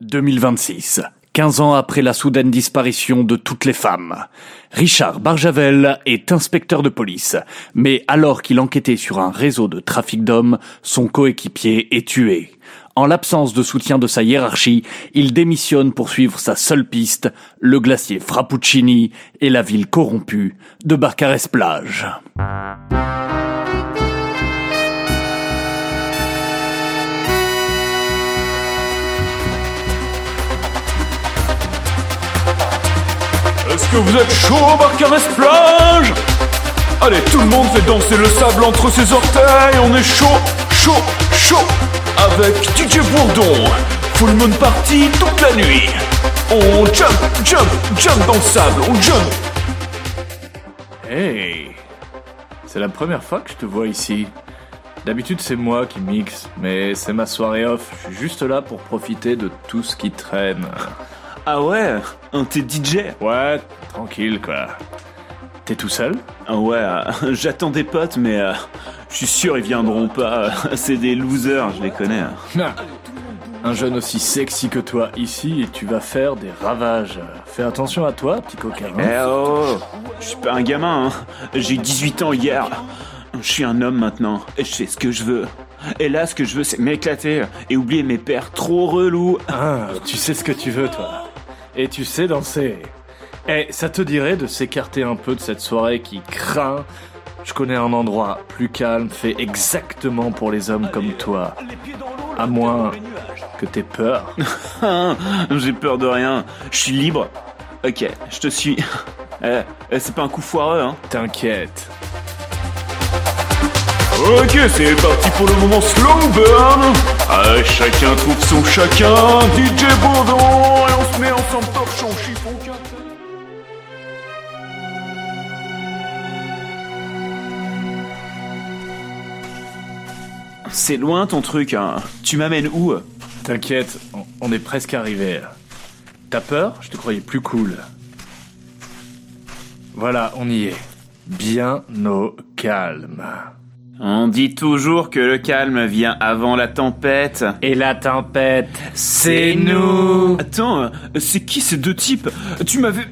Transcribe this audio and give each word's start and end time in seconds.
2026. 0.00 1.02
15 1.32 1.60
ans 1.60 1.74
après 1.74 2.02
la 2.02 2.12
soudaine 2.12 2.50
disparition 2.50 3.22
de 3.22 3.36
toutes 3.36 3.64
les 3.64 3.72
femmes. 3.72 4.16
Richard 4.72 5.20
Barjavel 5.20 6.00
est 6.04 6.32
inspecteur 6.32 6.82
de 6.82 6.88
police, 6.88 7.36
mais 7.74 8.04
alors 8.08 8.42
qu'il 8.42 8.58
enquêtait 8.58 8.96
sur 8.96 9.20
un 9.20 9.30
réseau 9.30 9.68
de 9.68 9.78
trafic 9.78 10.24
d'hommes, 10.24 10.58
son 10.82 11.06
coéquipier 11.06 11.94
est 11.96 12.08
tué. 12.08 12.50
En 12.96 13.06
l'absence 13.06 13.54
de 13.54 13.62
soutien 13.62 13.98
de 13.98 14.08
sa 14.08 14.24
hiérarchie, 14.24 14.82
il 15.14 15.32
démissionne 15.32 15.92
pour 15.92 16.10
suivre 16.10 16.40
sa 16.40 16.56
seule 16.56 16.88
piste, 16.88 17.32
le 17.60 17.78
glacier 17.78 18.18
Frappuccini 18.18 19.12
et 19.40 19.50
la 19.50 19.62
ville 19.62 19.86
corrompue 19.86 20.56
de 20.84 20.96
Barcarès-Plage. 20.96 22.06
Que 33.90 33.96
vous 33.96 34.16
êtes 34.16 34.32
chaud, 34.32 34.76
Barcarès 34.78 35.22
Plage 35.34 36.12
Allez, 37.00 37.20
tout 37.30 37.38
le 37.38 37.46
monde 37.46 37.66
fait 37.68 37.84
danser 37.86 38.16
le 38.16 38.26
sable 38.26 38.62
entre 38.62 38.90
ses 38.90 39.12
orteils. 39.12 39.78
On 39.82 39.94
est 39.96 40.02
chaud, 40.02 40.26
chaud, 40.70 41.02
chaud. 41.32 41.64
Avec 42.18 42.54
DJ 42.76 42.98
Bourdon. 43.10 43.64
Full 44.14 44.30
Moon 44.32 44.50
Party 44.50 45.08
toute 45.18 45.40
la 45.40 45.54
nuit. 45.54 45.88
On 46.50 46.84
jump, 46.86 47.10
jump, 47.44 47.68
jump 47.98 48.26
dans 48.26 48.34
le 48.34 48.40
sable. 48.40 48.82
On 48.88 48.94
jump. 49.00 49.32
Hey 51.08 51.74
C'est 52.66 52.80
la 52.80 52.88
première 52.88 53.24
fois 53.24 53.40
que 53.40 53.50
je 53.50 53.56
te 53.56 53.66
vois 53.66 53.86
ici. 53.86 54.26
D'habitude 55.06 55.40
c'est 55.40 55.56
moi 55.56 55.86
qui 55.86 56.00
mixe, 56.00 56.48
mais 56.60 56.94
c'est 56.94 57.14
ma 57.14 57.24
soirée 57.24 57.64
off. 57.64 57.90
Je 58.02 58.12
suis 58.12 58.22
juste 58.22 58.42
là 58.42 58.60
pour 58.60 58.80
profiter 58.80 59.36
de 59.36 59.50
tout 59.66 59.82
ce 59.82 59.96
qui 59.96 60.10
traîne. 60.10 60.66
Ah 61.46 61.62
ouais 61.62 61.96
un 62.32 62.44
T'es 62.44 62.60
DJ 62.60 62.98
Ouais, 63.20 63.60
tranquille 63.92 64.40
quoi. 64.40 64.68
T'es 65.64 65.74
tout 65.74 65.88
seul? 65.88 66.16
Ah 66.46 66.56
ouais, 66.56 66.78
euh, 66.78 67.02
j'attends 67.32 67.70
des 67.70 67.84
potes, 67.84 68.16
mais 68.16 68.38
euh, 68.40 68.52
je 69.08 69.16
suis 69.16 69.26
sûr 69.26 69.56
ils 69.58 69.64
viendront 69.64 70.08
pas. 70.08 70.50
C'est 70.74 70.96
des 70.96 71.14
losers, 71.14 71.70
je 71.76 71.82
les 71.82 71.90
connais. 71.90 72.22
Ah. 72.58 72.74
Un 73.62 73.74
jeune 73.74 73.96
aussi 73.96 74.18
sexy 74.18 74.68
que 74.68 74.78
toi 74.78 75.10
ici 75.16 75.62
et 75.62 75.68
tu 75.68 75.84
vas 75.86 76.00
faire 76.00 76.34
des 76.36 76.50
ravages. 76.62 77.20
Fais 77.44 77.62
attention 77.62 78.04
à 78.06 78.12
toi, 78.12 78.40
petit 78.40 78.56
coquin. 78.56 78.86
hein. 78.98 79.02
Eh 79.02 79.24
oh 79.26 79.78
Je 80.20 80.26
suis 80.28 80.36
pas 80.36 80.52
un 80.52 80.62
gamin, 80.62 81.08
hein. 81.08 81.12
J'ai 81.54 81.74
eu 81.74 81.78
18 81.78 82.22
ans 82.22 82.32
hier. 82.32 82.66
Je 83.40 83.50
suis 83.52 83.64
un 83.64 83.80
homme 83.80 83.96
maintenant, 83.98 84.40
et 84.58 84.64
je 84.64 84.74
fais 84.74 84.86
ce 84.86 84.96
que 84.96 85.12
je 85.12 85.22
veux. 85.24 85.46
Et 85.98 86.08
là, 86.08 86.26
ce 86.26 86.34
que 86.34 86.44
je 86.44 86.56
veux, 86.56 86.64
c'est 86.64 86.78
m'éclater 86.78 87.44
et 87.70 87.76
oublier 87.76 88.02
mes 88.02 88.18
pères 88.18 88.50
trop 88.50 88.86
relous. 88.86 89.38
Ah, 89.48 89.86
tu 90.04 90.16
sais 90.16 90.34
ce 90.34 90.42
que 90.42 90.52
tu 90.52 90.70
veux, 90.70 90.88
toi. 90.88 91.29
Et 91.76 91.88
tu 91.88 92.04
sais 92.04 92.26
danser. 92.26 92.78
Eh, 93.48 93.66
ça 93.70 93.88
te 93.88 94.02
dirait 94.02 94.36
de 94.36 94.46
s'écarter 94.46 95.02
un 95.02 95.16
peu 95.16 95.34
de 95.34 95.40
cette 95.40 95.60
soirée 95.60 96.00
qui 96.00 96.20
craint? 96.20 96.84
Je 97.44 97.54
connais 97.54 97.76
un 97.76 97.92
endroit 97.92 98.40
plus 98.48 98.68
calme, 98.68 99.08
fait 99.08 99.34
exactement 99.38 100.30
pour 100.30 100.50
les 100.50 100.70
hommes 100.70 100.90
comme 100.92 101.12
toi. 101.14 101.56
À 102.38 102.46
moins 102.46 102.90
que 103.58 103.66
t'aies 103.66 103.82
peur. 103.82 104.36
J'ai 105.50 105.72
peur 105.72 105.98
de 105.98 106.06
rien. 106.06 106.44
Je 106.70 106.76
suis 106.76 106.92
libre. 106.92 107.28
Ok, 107.84 108.04
je 108.30 108.38
te 108.38 108.48
suis. 108.48 108.76
Eh, 109.42 109.60
eh, 109.90 109.98
c'est 109.98 110.14
pas 110.14 110.20
un 110.20 110.28
coup 110.28 110.42
foireux, 110.42 110.82
hein. 110.82 110.96
T'inquiète. 111.08 111.88
Ok, 114.18 114.54
c'est 114.68 114.94
parti 115.00 115.30
pour 115.30 115.46
le 115.46 115.54
moment 115.54 115.80
slow 115.80 116.28
burn. 116.34 116.92
Ah, 117.30 117.62
chacun 117.64 118.14
trouve 118.16 118.44
son 118.44 118.62
chacun. 118.66 119.40
DJ 119.56 119.86
Bourdon. 120.02 120.89
C'est 130.72 130.96
loin 130.96 131.26
ton 131.26 131.40
truc, 131.40 131.74
hein. 131.74 131.96
Tu 132.22 132.36
m'amènes 132.36 132.68
où 132.72 132.94
T'inquiète, 133.44 133.98
on- 134.40 134.52
est 134.52 134.58
presque 134.58 134.94
arrivé. 134.94 135.40
T'as 136.30 136.40
peur 136.40 136.74
Je 136.80 136.90
te 136.90 136.96
croyais 136.96 137.20
plus 137.20 137.40
cool. 137.40 137.76
Voilà, 139.94 140.32
on 140.36 140.48
y 140.48 140.64
est. 140.64 140.76
Bien 141.26 141.82
au 142.06 142.36
calme. 142.56 143.22
On 144.00 144.28
dit 144.28 144.54
toujours 144.54 145.10
que 145.10 145.20
le 145.20 145.38
calme 145.38 145.84
vient 145.86 146.16
avant 146.20 146.56
la 146.56 146.68
tempête. 146.68 147.44
Et 147.62 147.74
la 147.74 147.94
tempête, 147.94 148.68
c'est 148.94 149.54
nous 149.54 150.36
Attends, 150.40 150.82
euh, 150.84 150.88
c'est 151.18 151.40
qui 151.40 151.60
ces 151.60 151.76
deux 151.76 151.94
types 151.94 152.28
Tu 152.66 152.78
m'avais... 152.78 153.04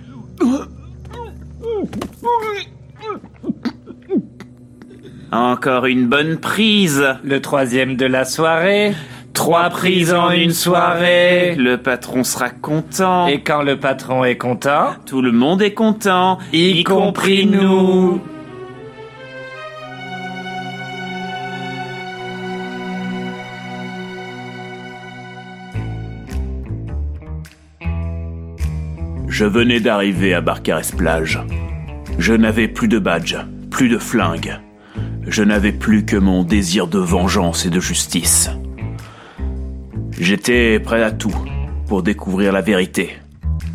Encore 5.31 5.85
une 5.85 6.07
bonne 6.07 6.39
prise. 6.39 7.05
Le 7.23 7.41
troisième 7.41 7.97
de 7.97 8.07
la 8.07 8.25
soirée. 8.25 8.95
Trois 9.35 9.69
prises 9.69 10.15
en 10.15 10.31
une 10.31 10.53
soirée. 10.53 11.55
Le 11.55 11.77
patron 11.77 12.25
sera 12.25 12.49
content. 12.49 13.27
Et 13.27 13.41
quand 13.43 13.63
le 13.63 13.79
patron 13.79 14.25
est 14.25 14.39
content, 14.39 14.95
tout 15.07 15.21
le 15.21 15.31
monde 15.31 15.63
est 15.63 15.75
content, 15.75 16.39
y 16.53 16.83
compris 16.83 17.47
nous. 17.47 18.21
Je 29.29 29.45
venais 29.45 29.79
d'arriver 29.79 30.35
à 30.35 30.41
Barcarès-Plage. 30.41 31.39
Je 32.19 32.35
n'avais 32.35 32.67
plus 32.67 32.89
de 32.89 32.99
badge, 32.99 33.37
plus 33.71 33.89
de 33.89 33.99
flingue. 33.99 34.59
Je 35.27 35.43
n'avais 35.43 35.73
plus 35.73 36.05
que 36.05 36.17
mon 36.17 36.45
désir 36.45 36.87
de 36.87 36.99
vengeance 36.99 37.67
et 37.67 37.71
de 37.71 37.81
justice. 37.81 38.51
J'étais 40.19 40.81
prêt 40.81 41.03
à 41.03 41.11
tout 41.11 41.35
pour 41.87 42.03
découvrir 42.03 42.53
la 42.53 42.61
vérité. 42.61 43.11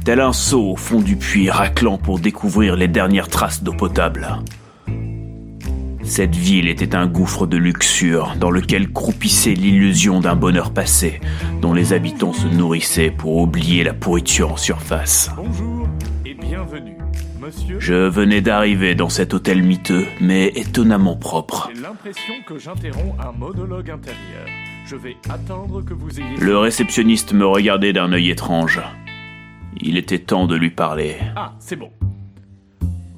Tel 0.03 0.19
un 0.19 0.33
seau 0.33 0.71
au 0.71 0.75
fond 0.75 0.99
du 0.99 1.15
puits 1.15 1.49
raclant 1.49 1.97
pour 1.97 2.19
découvrir 2.19 2.75
les 2.75 2.87
dernières 2.87 3.29
traces 3.29 3.63
d'eau 3.63 3.73
potable. 3.73 4.27
Cette 6.03 6.35
ville 6.35 6.67
était 6.67 6.95
un 6.95 7.07
gouffre 7.07 7.47
de 7.47 7.55
luxure 7.55 8.35
dans 8.37 8.51
lequel 8.51 8.91
croupissait 8.91 9.53
l'illusion 9.53 10.19
d'un 10.19 10.35
bonheur 10.35 10.71
passé, 10.71 11.21
dont 11.61 11.73
les 11.73 11.93
habitants 11.93 12.33
se 12.33 12.47
nourrissaient 12.47 13.11
pour 13.11 13.37
oublier 13.37 13.83
la 13.83 13.93
pourriture 13.93 14.51
en 14.51 14.57
surface. 14.57 15.31
Bonjour 15.37 15.87
et 16.25 16.33
bienvenue. 16.33 17.02
Je 17.79 18.07
venais 18.07 18.41
d'arriver 18.41 18.95
dans 18.95 19.09
cet 19.09 19.33
hôtel 19.33 19.63
miteux, 19.63 20.05
mais 20.21 20.47
étonnamment 20.55 21.15
propre. 21.15 21.69
J'ai 21.73 21.81
l'impression 21.81 22.33
que 22.47 22.57
j'interromps 22.57 23.15
un 23.19 23.31
monologue 23.31 23.89
intérieur. 23.89 24.45
Je 24.85 24.95
vais 24.95 25.17
attendre 25.29 25.81
que 25.81 25.93
vous 25.93 26.19
ayez... 26.19 26.37
Le 26.39 26.57
réceptionniste 26.57 27.33
me 27.33 27.45
regardait 27.45 27.93
d'un 27.93 28.11
œil 28.13 28.29
étrange. 28.29 28.81
Il 29.81 29.97
était 29.97 30.19
temps 30.19 30.47
de 30.47 30.55
lui 30.55 30.69
parler. 30.69 31.17
Ah, 31.35 31.53
c'est 31.59 31.75
bon. 31.75 31.89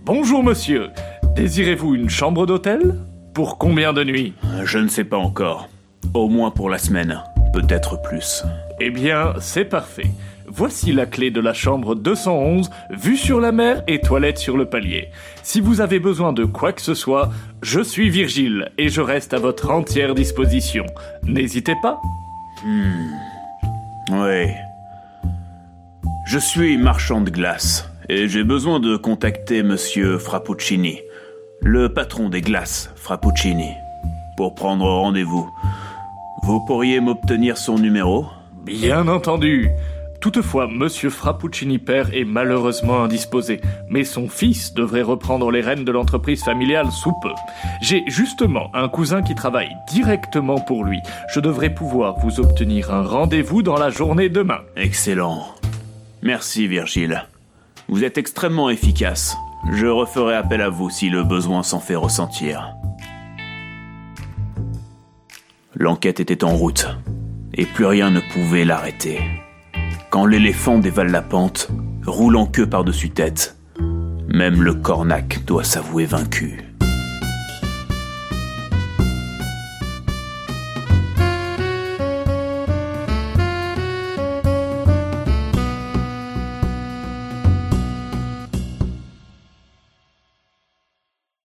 Bonjour 0.05 0.43
monsieur. 0.43 0.89
Désirez-vous 1.35 1.95
une 1.95 2.09
chambre 2.09 2.45
d'hôtel? 2.45 2.95
Pour 3.33 3.57
combien 3.57 3.91
de 3.93 4.03
nuits? 4.03 4.33
Je 4.63 4.77
ne 4.79 4.87
sais 4.87 5.03
pas 5.03 5.17
encore. 5.17 5.67
Au 6.13 6.29
moins 6.29 6.51
pour 6.51 6.69
la 6.69 6.77
semaine, 6.77 7.21
peut-être 7.53 8.01
plus. 8.01 8.43
Eh 8.79 8.89
bien, 8.89 9.33
c'est 9.39 9.65
parfait. 9.65 10.11
Voici 10.47 10.93
la 10.93 11.05
clé 11.05 11.31
de 11.31 11.41
la 11.41 11.53
chambre 11.53 11.95
211, 11.95 12.69
vue 12.91 13.17
sur 13.17 13.39
la 13.39 13.51
mer 13.51 13.83
et 13.87 13.99
toilette 13.99 14.37
sur 14.37 14.57
le 14.57 14.65
palier. 14.65 15.09
Si 15.43 15.59
vous 15.59 15.81
avez 15.81 15.99
besoin 15.99 16.33
de 16.33 16.45
quoi 16.45 16.71
que 16.71 16.81
ce 16.81 16.93
soit, 16.93 17.29
je 17.61 17.81
suis 17.81 18.09
Virgile 18.09 18.71
et 18.77 18.89
je 18.89 19.01
reste 19.01 19.33
à 19.33 19.39
votre 19.39 19.71
entière 19.71 20.15
disposition. 20.15 20.85
N'hésitez 21.23 21.75
pas. 21.81 21.99
Oui. 24.11 24.47
Je 26.27 26.39
suis 26.39 26.77
marchand 26.77 27.21
de 27.21 27.29
glace 27.29 27.89
et 28.09 28.27
j'ai 28.27 28.43
besoin 28.43 28.79
de 28.79 28.97
contacter 28.97 29.63
monsieur 29.63 30.17
Frappuccini, 30.17 30.99
le 31.61 31.93
patron 31.93 32.29
des 32.29 32.41
glaces 32.41 32.91
Frappuccini, 32.95 33.71
pour 34.37 34.55
prendre 34.55 34.85
rendez-vous. 34.85 35.49
Vous 36.43 36.63
pourriez 36.65 36.99
m'obtenir 36.99 37.57
son 37.57 37.77
numéro? 37.77 38.27
Bien 38.63 39.07
entendu. 39.07 39.69
Toutefois, 40.25 40.67
Monsieur 40.67 41.11
Frappuccini 41.11 41.77
père 41.77 42.11
est 42.15 42.25
malheureusement 42.25 43.03
indisposé, 43.03 43.61
mais 43.91 44.03
son 44.03 44.27
fils 44.27 44.73
devrait 44.73 45.03
reprendre 45.03 45.51
les 45.51 45.61
rênes 45.61 45.85
de 45.85 45.91
l'entreprise 45.91 46.43
familiale 46.43 46.91
sous 46.91 47.13
peu. 47.21 47.29
J'ai 47.83 48.03
justement 48.07 48.71
un 48.73 48.89
cousin 48.89 49.21
qui 49.21 49.35
travaille 49.35 49.69
directement 49.87 50.59
pour 50.59 50.83
lui. 50.83 50.97
Je 51.31 51.39
devrais 51.39 51.69
pouvoir 51.69 52.17
vous 52.17 52.39
obtenir 52.39 52.91
un 52.91 53.03
rendez-vous 53.03 53.61
dans 53.61 53.77
la 53.77 53.91
journée 53.91 54.29
demain. 54.29 54.61
Excellent. 54.75 55.45
Merci 56.23 56.65
Virgile. 56.65 57.27
Vous 57.87 58.03
êtes 58.03 58.17
extrêmement 58.17 58.71
efficace. 58.71 59.37
Je 59.73 59.85
referai 59.85 60.33
appel 60.33 60.61
à 60.61 60.69
vous 60.69 60.89
si 60.89 61.09
le 61.09 61.23
besoin 61.23 61.61
s'en 61.61 61.79
fait 61.79 61.93
ressentir. 61.93 62.73
L'enquête 65.75 66.19
était 66.19 66.43
en 66.43 66.55
route, 66.55 66.87
et 67.53 67.67
plus 67.67 67.85
rien 67.85 68.09
ne 68.09 68.21
pouvait 68.21 68.65
l'arrêter. 68.65 69.19
Quand 70.15 70.25
l'éléphant 70.25 70.77
dévale 70.77 71.11
la 71.11 71.21
pente, 71.21 71.67
roulant 72.05 72.45
queue 72.45 72.65
par-dessus 72.65 73.09
tête, 73.09 73.57
même 74.29 74.63
le 74.63 74.73
cornac 74.73 75.43
doit 75.43 75.65
s'avouer 75.65 76.05
vaincu. 76.05 76.64